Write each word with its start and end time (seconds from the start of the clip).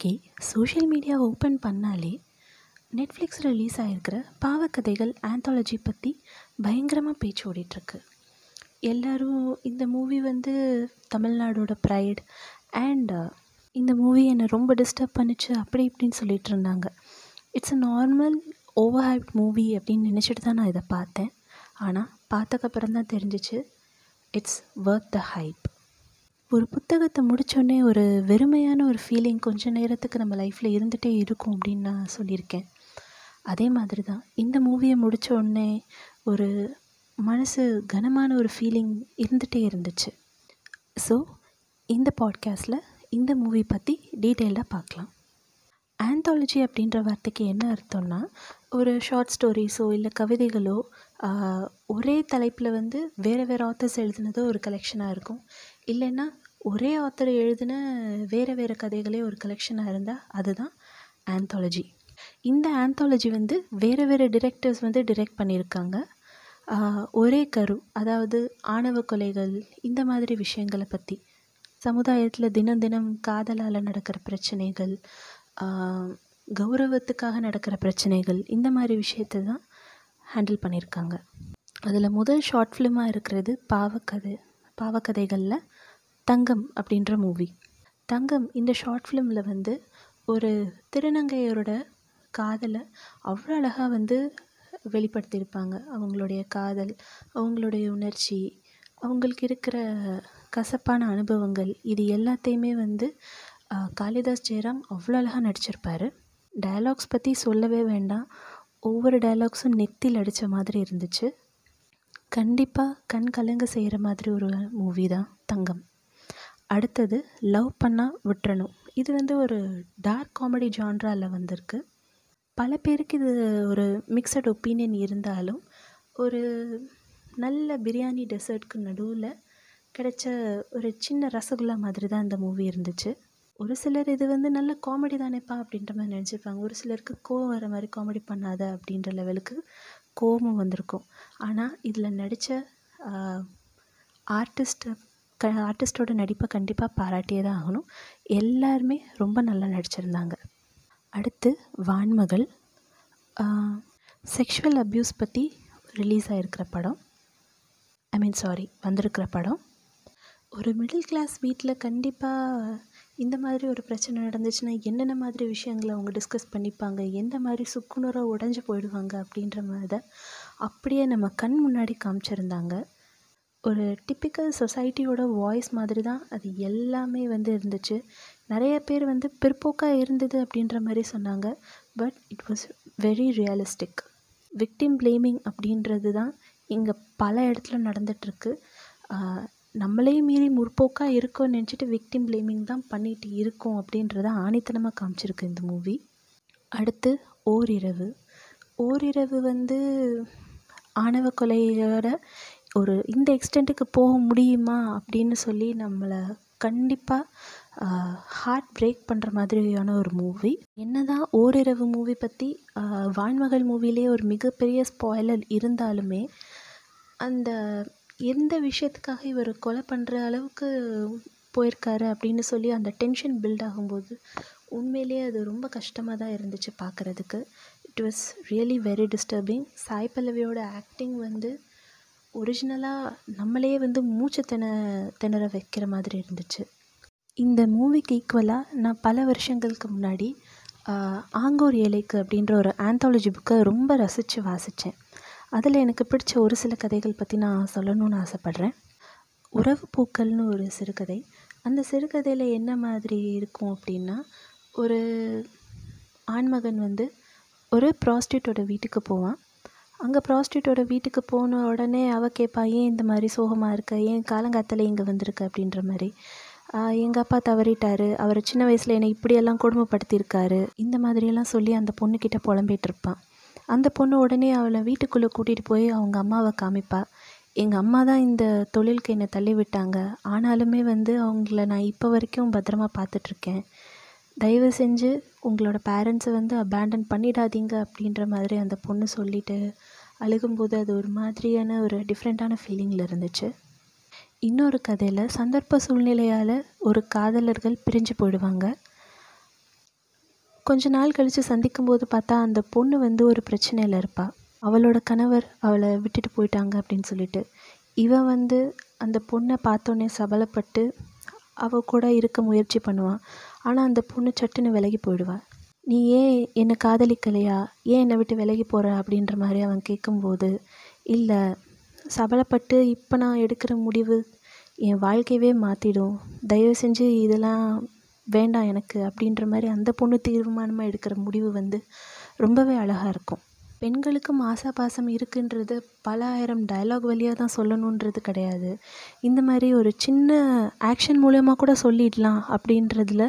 இன்றைக்கி 0.00 0.30
social 0.50 0.86
media 0.90 1.14
open 1.24 1.56
பண்ணாலே 1.64 2.12
Netflix 2.98 3.40
release 3.46 3.74
ஆகிருக்கிற 3.82 4.16
பாவக்கதைகள் 4.44 5.10
ஆந்தாலஜி 5.30 5.76
பற்றி 5.82 6.10
பயங்கரமாக 6.66 7.16
பேச்சு 7.22 7.42
ஓடிட்டுருக்கு. 7.50 7.98
எல்லோரும் 8.90 9.42
இந்த 9.70 9.86
மூவி 9.86 10.18
வந்து 10.28 10.52
தமிழ்நாடோட 11.14 11.74
ப்ரைட் 11.86 12.22
அண்ட் 12.84 13.12
uh, 13.18 13.28
இந்த 13.76 13.94
மூவி 14.00 14.22
என்னை 14.26 14.46
ரொம்ப 14.54 14.76
டிஸ்டர்ப் 14.80 15.14
பண்ணுச்சு 15.18 15.50
அப்படி 15.62 15.84
இப்படின்னு 15.90 16.18
சொல்லிட்டு 16.20 16.50
இருந்தாங்க. 16.52 16.86
It's 17.58 17.74
a 17.76 17.80
normal 17.84 18.38
overhyped 19.08 19.34
movie 19.40 19.66
அப்படின்னு 19.78 20.08
நினச்சிட்டு 20.12 20.46
தான் 20.46 20.58
நான் 20.60 20.72
இதை 20.72 20.84
பார்த்தேன். 20.96 21.30
ஆனால் 21.88 22.10
பார்த்தக்கப்புறம் 22.34 22.96
தான் 22.98 23.10
தெரிஞ்சிச்சு 23.14 23.58
இட்ஸ் 24.34 24.58
ஒர்த் 24.86 25.12
த 25.18 25.22
ஹைப் 25.34 25.68
ஒரு 26.52 26.64
புத்தகத்தை 26.66 27.20
முடித்தோடனே 27.26 27.76
ஒரு 27.82 28.02
வெறுமையான 28.28 28.78
ஒரு 28.82 28.98
ஃபீலிங் 29.02 29.38
கொஞ்ச 29.38 29.70
நேரத்துக்கு 29.70 30.16
நம்ம 30.18 30.36
லைஃப்பில் 30.36 30.74
இருந்துகிட்டே 30.76 31.10
இருக்கும் 31.16 31.54
அப்படின்னு 31.56 31.86
நான் 31.88 32.14
சொல்லியிருக்கேன். 32.16 32.64
அதே 33.42 33.66
மாதிரி 33.70 34.02
தான் 34.02 34.22
இந்த 34.34 34.56
மூவியை 34.60 34.94
முடித்த 34.94 35.28
உடனே 35.34 35.68
ஒரு 36.22 36.48
மனசு 37.18 37.84
கனமான 37.86 38.30
ஒரு 38.34 38.50
ஃபீலிங் 38.54 38.92
இருந்துகிட்டே 39.16 39.60
இருந்துச்சு. 39.68 40.10
ஸோ 41.08 41.16
இந்த 41.88 42.12
பாட்காஸ்ட்டில் 42.20 42.78
இந்த 43.08 43.34
மூவி 43.34 43.62
பற்றி 43.64 43.94
டீட்டெயிலாக 44.20 44.66
பார்க்கலாம். 44.68 45.10
ஆந்தாலஜி 45.98 46.60
அப்படின்ற 46.66 46.98
வார்த்தைக்கு 47.02 47.44
என்ன 47.44 47.76
அர்த்தம்னா 47.76 48.20
ஒரு 48.72 48.92
ஷார்ட் 49.00 49.32
ஸ்டோரிஸோ 49.34 49.84
இல்லை 49.92 50.10
கவிதைகளோ 50.20 50.76
ஒரே 51.86 52.14
தலைப்பில் 52.24 52.70
வந்து 52.70 52.98
வேறு 53.16 53.44
வேறு 53.46 53.62
ஆத்தர்ஸ் 53.70 53.96
எழுதுனதோ 54.02 54.42
ஒரு 54.50 54.58
கலெக்ஷனாக 54.66 55.14
இருக்கும். 55.14 55.40
இல்லைன்னா 55.86 56.26
ஒரே 56.64 56.92
ஆத்தர் 56.98 57.30
எழுதின 57.34 57.72
வேறு 58.30 58.54
வேறு 58.54 58.74
கதைகளே 58.82 59.20
ஒரு 59.28 59.36
கலெக்ஷனாக 59.44 59.92
இருந்தால் 59.92 60.22
அதுதான் 60.30 60.72
ஆந்தாலஜி 61.30 61.84
இந்த 62.42 62.68
ஆந்தாலஜி 62.82 63.30
வந்து 63.30 63.56
வேறு 63.82 64.06
வேறு 64.06 64.28
டிரெக்டர்ஸ் 64.28 64.80
வந்து 64.80 65.02
டிரெக்ட் 65.02 65.38
பண்ணியிருக்காங்க. 65.40 65.96
ஒரே 67.12 67.42
கரு 67.48 67.76
அதாவது 67.92 68.38
ஆணவ 68.68 68.98
கொலைகள் 69.12 69.54
இந்த 69.82 70.00
மாதிரி 70.04 70.34
விஷயங்களை 70.36 70.86
பற்றி 70.90 71.16
சமுதாயத்தில் 71.78 72.54
தினம் 72.58 72.78
தினம் 72.78 73.10
காதலால் 73.20 73.86
நடக்கிற 73.88 74.16
பிரச்சனைகள் 74.24 74.94
கௌரவத்துக்காக 76.58 77.40
நடக்கிற 77.46 77.74
பிரச்சனைகள் 77.84 78.40
இந்த 78.54 78.68
மாதிரி 78.76 78.94
விஷயத்தை 79.02 79.40
தான் 79.48 79.62
ஹேண்டில் 80.26 80.62
பண்ணியிருக்காங்க. 80.64 81.14
அதில் 81.88 82.14
முதல் 82.18 82.42
ஷார்ட் 82.48 82.74
ஃபிலிமாக 82.74 83.12
இருக்கிறது 83.12 83.52
பாவக்கதை 83.72 84.34
பாவக்கதைகளில் 84.78 85.66
தங்கம் 86.26 86.64
அப்படின்ற 86.80 87.14
மூவி 87.24 87.48
தங்கம் 88.08 88.46
இந்த 88.60 88.72
ஷார்ட் 88.80 89.06
ஃபிலிமில் 89.08 89.48
வந்து 89.50 89.72
ஒரு 90.28 90.50
திருநங்கையரோட 90.92 91.72
காதலை 92.34 92.82
அவ்வளோ 93.30 93.54
அழகாக 93.58 93.88
வந்து 93.96 94.16
வெளிப்படுத்தியிருப்பாங்க. 94.94 95.74
அவங்களுடைய 95.96 96.42
காதல் 96.56 96.92
அவங்களுடைய 97.38 97.86
உணர்ச்சி 97.96 98.38
அவங்களுக்கு 99.04 99.44
இருக்கிற 99.48 99.76
கசப்பான 100.56 101.06
அனுபவங்கள் 101.14 101.70
இது 101.92 102.02
எல்லாத்தையுமே 102.16 102.72
வந்து 102.84 103.06
காளிதாஸ் 104.00 104.46
ஜெயராம் 104.48 104.80
அவ்வளோ 104.94 105.18
அழகாக 105.20 105.42
நடிச்சிருப்பார். 105.46 106.06
டயலாக்ஸ் 106.56 107.08
பற்றி 107.08 107.32
சொல்லவே 107.34 107.82
வேண்டாம். 107.82 108.32
ஒவ்வொரு 108.80 109.18
டயலாக்ஸும் 109.18 109.76
நெத்தியில் 109.76 110.18
அடித்த 110.18 110.48
மாதிரி 110.48 110.82
இருந்துச்சு. 110.82 111.28
கண்டிப்பாக 112.28 113.00
கண் 113.06 113.30
கலங்க 113.30 113.66
செய்கிற 113.66 113.98
மாதிரி 113.98 114.30
ஒரு 114.30 114.48
மூவி 114.70 115.06
தான் 115.08 115.38
தங்கம். 115.44 115.82
அடுத்தது 116.66 117.24
லவ் 117.40 117.70
பண்ணால் 117.84 118.16
விட்டுறணும். 118.24 118.74
இது 118.94 119.12
வந்து 119.12 119.36
ஒரு 119.36 119.84
டார்க் 119.96 120.36
காமெடி 120.40 120.68
ஜான்ராவில் 120.78 121.30
வந்திருக்கு. 121.30 121.78
பல 122.54 122.76
பேருக்கு 122.76 123.18
இது 123.18 123.66
ஒரு 123.68 124.04
மிக்சட் 124.08 124.48
ஒப்பீனியன் 124.52 124.94
இருந்தாலும் 124.94 125.62
ஒரு 126.12 126.40
நல்ல 127.36 127.78
பிரியாணி 127.78 128.24
டெசர்ட்க்கு 128.32 128.74
நடுவில் 128.74 129.30
கிடைச்ச 129.98 130.24
ஒரு 130.70 130.94
சின்ன 130.98 131.30
ரசகுல்லா 131.32 131.76
மாதிரி 131.76 132.06
தான் 132.06 132.22
இந்த 132.22 132.36
மூவி 132.36 132.68
இருந்துச்சு. 132.68 133.10
ஒரு 133.62 133.74
சிலர் 133.82 134.08
இது 134.14 134.24
வந்து 134.32 134.48
நல்ல 134.56 134.70
காமெடி 134.86 135.16
தானேப்பா 135.22 135.54
அப்படின்ற 135.62 135.92
மாதிரி 135.96 136.14
நினச்சிருப்பாங்க. 136.16 136.60
ஒரு 136.66 136.74
சிலருக்கு 136.80 137.14
கோவம் 137.28 137.52
வர 137.54 137.64
மாதிரி 137.72 137.88
காமெடி 137.96 138.20
பண்ணாத 138.30 138.62
அப்படின்ற 138.76 139.10
லெவலுக்கு 139.18 139.56
கோபம் 140.20 140.60
வந்திருக்கும். 140.62 141.04
ஆனால் 141.46 141.74
இதில் 141.90 142.16
நடித்த 142.20 142.58
ஆர்டிஸ்ட்டை 144.26 144.92
க 145.40 145.50
ஆர்டிஸ்ட்டோட 145.66 146.12
நடிப்பை 146.20 146.46
கண்டிப்பாக 146.54 146.96
பாராட்டியே 147.00 147.42
தான் 147.46 147.58
ஆகணும். 147.60 147.86
எல்லாருமே 148.40 148.96
ரொம்ப 149.20 149.38
நல்லா 149.50 149.66
நடிச்சிருந்தாங்க. 149.76 150.34
அடுத்து 151.12 151.50
வான்மகள். 151.88 152.46
செக்ஷுவல் 154.36 154.78
அப்யூஸ் 154.82 155.18
பற்றி 155.22 155.44
ரிலீஸ் 156.00 156.28
ஆகிருக்கிற 156.34 156.64
படம். 156.74 156.98
ஐ 158.12 158.18
மீன் 158.22 158.40
சாரி 158.42 158.66
வந்திருக்கிற 158.86 159.24
படம். 159.36 159.60
ஒரு 160.58 160.70
மிடில் 160.78 161.08
கிளாஸ் 161.10 161.34
வீட்டில் 161.44 161.80
கண்டிப்பாக 161.84 162.78
இந்த 163.24 163.36
மாதிரி 163.38 163.64
ஒரு 163.66 163.82
பிரச்சனை 163.82 164.16
நடந்துச்சுன்னா 164.26 164.72
என்னென்ன 164.82 165.14
மாதிரி 165.14 165.44
விஷயங்களை 165.46 165.90
அவங்க 165.94 166.10
டிஸ்கஸ் 166.18 166.50
பண்ணிப்பாங்க? 166.54 167.00
எந்த 167.12 167.36
மாதிரி 167.38 167.64
சுக்குநூறாக 167.74 168.30
உடஞ்சி 168.34 168.62
போயிடுவாங்க? 168.68 169.12
அப்படின்ற 169.24 169.58
மாதிரி 169.62 169.98
அப்படியே 170.68 171.04
நம்ம 171.06 171.28
கண் 171.42 171.58
முன்னாடி 171.66 171.94
காமிச்சிருந்தாங்க. 172.04 172.74
ஒரு 173.64 173.84
டிப்பிக்கல் 174.06 174.52
சொசைட்டியோட 174.58 175.22
வாய்ஸ் 175.34 175.70
மாதிரி 175.70 176.02
தான் 176.02 176.22
அது 176.30 176.48
எல்லாமே 176.68 177.22
வந்து 177.28 177.50
இருந்துச்சு. 177.56 177.96
நிறைய 178.46 178.74
பேர் 178.80 179.04
வந்து 179.04 179.26
பிற்போக்காக 179.44 179.98
இருந்தது 179.98 180.36
அப்படின்ற 180.44 180.78
மாதிரி 180.80 181.02
சொன்னாங்க. 181.12 181.48
But 181.96 182.18
it 182.28 182.46
was 182.48 182.64
very 183.02 183.28
realistic 183.40 184.00
victim 184.52 184.96
blaming 185.02 185.40
அப்படின்றது 185.50 186.10
தான் 186.12 186.32
இங்கே 186.70 186.94
பல 187.16 187.42
இடத்துல 187.50 187.76
நடந்துகிட்ருக்கு 187.88 188.50
நம்மளையும் 189.74 190.22
மீறி 190.22 190.48
முற்போக்காக 190.48 191.10
இருக்கோம்னு 191.10 191.56
நினச்சிட்டு 191.56 191.86
விக்டிம் 191.86 192.26
பிளேமிங் 192.26 192.64
தான் 192.64 192.84
பண்ணிகிட்டு 192.90 193.26
இருக்கோம் 193.32 193.82
அப்படின்றத 193.82 194.24
ஆணித்தனமாக 194.24 194.92
காமிச்சிருக்கு 195.00 195.42
இந்த 195.42 195.60
மூவி 195.62 196.08
அடுத்து 196.68 197.20
ஓரிரவு. 197.50 198.14
ஓரிரவு 198.76 199.40
வந்து 199.40 199.78
ஆணவ 200.92 201.32
கொலையோட 201.40 202.14
ஒரு 202.74 203.02
இந்த 203.06 203.32
எக்ஸ்டெண்ட்டுக்கு 203.32 203.84
போக 203.90 204.18
முடியுமா 204.18 204.98
அப்படின்னு 204.98 205.32
சொல்லி 205.32 205.72
நம்மளை 205.72 206.36
கண்டிப்பாக 206.58 207.24
ஹார்ட் 208.20 208.80
பிரேக் 208.80 209.08
பண்ணுற 209.12 209.30
மாதிரியான 209.30 209.96
ஒரு 209.96 210.10
மூவி 210.12 210.58
என்ன 210.74 211.04
தான் 211.04 211.28
ஓரிரவு 211.32 211.90
மூவி 211.90 212.14
பற்றி 212.14 212.64
வான்மகள் 213.16 213.64
மூவிலே 213.66 214.08
ஒரு 214.08 214.22
மிகப்பெரிய 214.22 214.84
ஸ்பாய்லர் 214.92 215.42
இருந்தாலுமே 215.48 216.28
அந்த 217.16 217.50
எந்த 218.28 218.54
விஷயத்துக்காக 218.60 219.22
இவர் 219.24 219.50
கொலை 219.58 219.82
பண்ணுற 219.90 220.14
அளவுக்கு 220.26 220.68
போயிருக்காரு 221.54 222.06
அப்படின்னு 222.12 222.42
சொல்லி 222.50 222.68
அந்த 222.70 222.90
டென்ஷன் 222.98 223.36
பில்ட் 223.42 223.64
ஆகும்போது 223.68 224.14
உண்மையிலேயே 224.68 225.22
அது 225.22 225.38
ரொம்ப 225.44 225.66
கஷ்டமாக 225.68 226.16
தான் 226.16 226.34
இருந்துச்சு 226.36 226.70
பார்க்குறதுக்கு. 226.82 227.38
It 227.88 228.02
was 228.04 228.22
really 228.50 228.76
very 228.88 229.06
disturbing 229.14 229.64
Sai 229.74 230.12
பல்லவியோட 230.14 230.60
acting 230.80 231.16
வந்து 231.16 231.50
ஒரிஜினலாக 232.34 233.14
நம்மளே 233.36 233.72
வந்து 233.78 234.02
மூச்சு 234.02 234.42
திண 234.42 234.64
திணற 235.18 235.44
வைக்கிற 235.52 235.86
மாதிரி 235.86 236.16
இருந்துச்சு. 236.22 236.62
இந்த 237.38 237.60
மூவிக்கு 237.66 238.14
ஈக்குவலாக 238.18 238.72
நான் 238.72 239.02
பல 239.02 239.24
வருஷங்களுக்கு 239.24 239.88
முன்னாடி 239.88 240.28
ஆங்கோர் 241.40 241.76
ஏழைக்கு 241.76 242.16
அப்படின்ற 242.22 242.52
ஒரு 242.54 242.70
ஆந்தாலஜி 242.78 243.30
புக்கை 243.36 243.56
ரொம்ப 243.62 243.96
ரசித்து 243.96 244.38
வாசித்தேன் 244.42 244.96
அதில் 245.52 245.82
எனக்கு 245.84 246.04
பிடிச்ச 246.10 246.32
ஒரு 246.38 246.56
சில 246.56 246.74
கதைகள் 246.74 247.16
பற்றி 247.16 247.36
நான் 247.36 247.70
சொல்லணும்னு 247.74 248.18
ஆசைப்பட்றேன். 248.22 248.74
உறவு 249.52 249.84
பூக்கள்னு 249.96 250.44
ஒரு 250.52 250.64
சிறுகதை. 250.70 251.18
அந்த 251.62 251.80
சிறுகதையில் 251.82 252.44
என்ன 252.58 252.70
மாதிரி 252.76 253.18
இருக்கும் 253.38 253.72
அப்படின்னா 253.74 254.16
ஒரு 254.72 254.98
ஆண்மகன் 256.24 256.78
வந்து 256.78 257.04
ஒரு 257.72 257.88
ப்ராஸ்டியூட்டோட 258.04 258.60
வீட்டுக்கு 258.64 259.00
போவான். 259.02 259.38
அங்கே 260.00 260.20
ப்ராஸ்டியூட்டோட 260.28 260.80
வீட்டுக்கு 260.86 261.22
போன 261.22 261.58
உடனே 261.70 262.02
அவள் 262.08 262.36
கேட்பா 262.38 262.62
ஏன் 262.78 262.88
இந்த 262.92 263.02
மாதிரி 263.04 263.28
சோகமாக 263.28 263.72
இருக்க? 263.72 263.94
ஏன் 264.10 264.22
காலங்காத்தில் 264.22 264.86
இங்கே 264.90 265.02
வந்திருக்க? 265.02 265.48
அப்படின்ற 265.48 265.80
மாதிரி. 265.82 266.08
எங்கள் 267.04 267.22
அப்பா 267.22 267.38
தவறிட்டார். 267.48 268.06
அவர் 268.24 268.40
சின்ன 268.42 268.64
வயசில் 268.64 268.94
என்னை 268.94 269.08
இப்படியெல்லாம் 269.08 269.60
கொடுமைப்படுத்தியிருக்காரு. 269.64 270.60
இந்த 270.84 270.98
மாதிரியெல்லாம் 270.98 271.52
சொல்லி 271.54 271.72
அந்த 271.72 271.92
பொண்ணுக்கிட்ட 272.00 272.38
புலம்பிகிட்டு 272.48 272.88
இருப்பான். 272.90 273.20
அந்த 273.74 273.88
பொண்ணு 273.88 274.18
உடனே 274.18 274.50
அவளை 274.52 274.80
வீட்டுக்குள்ளே 274.80 275.28
கூட்டிகிட்டு 275.36 275.64
போய் 275.64 275.86
அவங்க 275.96 276.16
அம்மாவை 276.18 276.52
காமிப்பா. 276.62 277.00
எங்கள் 277.62 277.78
அம்மா 277.78 278.00
தான் 278.04 278.24
இந்த 278.28 278.44
தொழிலுக்கு 278.70 279.12
என்னை 279.12 279.26
தள்ளி 279.30 279.52
விட்டாங்க. 279.54 279.98
ஆனாலுமே 280.28 280.80
வந்து 280.92 281.12
அவங்கள 281.24 281.64
நான் 281.66 281.88
இப்போ 281.92 282.08
வரைக்கும் 282.08 282.52
பத்திரமா 282.52 282.88
பார்த்துட்ருக்கேன். 282.98 283.62
தயவு 284.36 284.68
செஞ்சு 284.78 285.10
உங்களோட 285.48 285.78
பேரண்ட்ஸை 285.88 286.30
வந்து 286.38 286.54
அபேண்டன் 286.64 287.10
பண்ணிடாதீங்க 287.14 287.74
அப்படின்ற 287.84 288.24
மாதிரி 288.26 288.56
அந்த 288.56 288.76
பொண்ணு 288.86 289.06
சொல்லிவிட்டு 289.08 289.56
அழுகும்போது 290.24 290.74
அது 290.82 290.92
ஒரு 290.96 291.10
மாதிரியான 291.18 291.80
ஒரு 291.80 291.98
டிஃப்ரெண்ட்டான 292.10 292.56
ஃபீலிங்கில் 292.62 293.04
இருந்துச்சு. 293.06 293.48
இன்னொரு 294.48 294.78
கதையில் 294.80 295.32
சந்தர்ப்ப 295.38 295.80
சூழ்நிலையால் 295.86 296.56
ஒரு 296.88 297.00
காதலர்கள் 297.08 297.82
பிரிஞ்சு 297.86 298.14
போயிடுவாங்க. 298.18 298.66
கொஞ்ச 300.70 300.88
நாள் 300.88 301.14
கழித்து 301.16 301.42
சந்திக்கும்போது 301.42 302.04
பார்த்தா 302.14 302.34
அந்த 302.46 302.60
பொண்ணு 302.70 302.98
வந்து 302.98 303.22
ஒரு 303.26 303.40
பிரச்சனையில் 303.48 303.96
இருப்பாள் 303.96 304.32
அவளோட 304.62 304.98
கணவர் 305.02 305.46
அவளை 305.58 305.88
விட்டுட்டு 305.96 306.30
போயிட்டாங்க 306.36 306.74
அப்படின்னு 306.80 307.02
சொல்லிட்டு. 307.02 307.40
இவன் 307.96 308.24
வந்து 308.24 308.58
அந்த 308.98 309.18
பொண்ணை 309.30 309.56
பார்த்தோன்னே 309.68 310.08
சபலப்பட்டு 310.18 310.82
அவள் 311.54 311.84
கூட 311.84 312.12
இருக்க 312.12 312.42
முயற்சி 312.42 312.80
பண்ணுவான் 312.86 313.20
ஆனால் 313.62 313.84
அந்த 313.84 314.00
பொண்ணு 314.00 314.32
சட்டுன்னு 314.40 314.70
விலகி 314.70 315.00
போயிடுவாள் 315.06 315.42
நீ 315.84 315.98
ஏன் 316.20 316.38
என்னை 316.52 316.76
காதலிக்கலையா? 316.84 317.58
ஏன் 317.82 318.02
என்னை 318.04 318.16
விட்டு 318.16 318.34
விலகி 318.36 318.64
போகிற 318.64 318.92
அப்படின்ற 319.00 319.34
மாதிரி 319.36 319.60
அவன் 319.60 319.82
கேட்கும்போது 319.82 320.50
இல்லை 321.02 321.40
சபலப்பட்டு 322.16 322.76
இப்போ 322.94 323.16
நான் 323.16 323.42
எடுக்கிற 323.46 323.72
முடிவு 323.76 324.18
என் 324.78 325.02
வாழ்க்கையவே 325.02 325.50
மாற்றிடும் 325.64 326.14
தயவு 326.46 326.74
செஞ்சு 326.82 327.06
இதெல்லாம் 327.24 327.66
வேண்டாம் 328.36 328.70
எனக்கு 328.72 328.98
அப்படின்ற 329.08 329.44
மாதிரி 329.52 329.68
அந்த 329.76 329.92
பொண்ணு 329.92 330.18
தீர்மானமாக 330.28 330.88
எடுக்கிற 330.90 331.14
முடிவு 331.26 331.48
வந்து 331.52 331.78
ரொம்பவே 332.36 332.74
அழகாக 332.82 333.12
இருக்கும். 333.14 333.42
பெண்களுக்கும் 333.82 334.40
ஆசா 334.50 334.70
பாசம் 334.78 335.08
இருக்குன்றது 335.08 335.76
பல 336.02 336.26
ஆயிரம் 336.34 336.64
டயலாக் 336.72 337.06
வழியாக 337.10 337.36
தான் 337.38 337.54
சொல்லணுன்றது 337.56 338.20
கிடையாது. 338.28 338.70
இந்த 339.28 339.40
மாதிரி 339.42 339.68
ஒரு 339.74 339.90
சின்ன 340.04 340.40
ஆக்ஷன் 340.90 341.20
மூலயமா 341.24 341.54
கூட 341.62 341.74
சொல்லிடலாம் 341.82 342.40
அப்படின்றதுல 342.56 343.26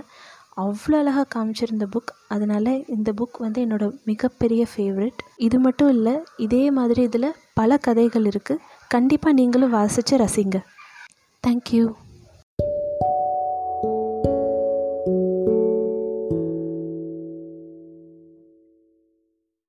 அவ்வளோ 0.63 0.95
அழகாக 1.01 1.27
காமிச்சிருந்த 1.35 1.85
புக் 1.93 2.11
அதனால் 2.33 2.73
இந்த 2.95 3.09
புக் 3.19 3.37
வந்து 3.39 3.59
என்னோடய 3.65 3.95
மிகப்பெரிய 4.09 4.61
ஃபேவரெட் 4.71 5.21
இது 5.47 5.59
மட்டும் 5.59 5.91
இல்லை 5.95 6.15
இதே 6.45 6.63
மாதிரி 6.77 7.01
இதில் 7.01 7.35
பல 7.59 7.77
கதைகள் 7.77 8.27
இருக்குது 8.31 8.63
கண்டிப்பாக 8.95 9.37
நீங்களும் 9.39 9.75
வாசித்து 9.79 10.17
ரசிங்க. 10.17 10.57
தேங்க்யூ 11.43 11.85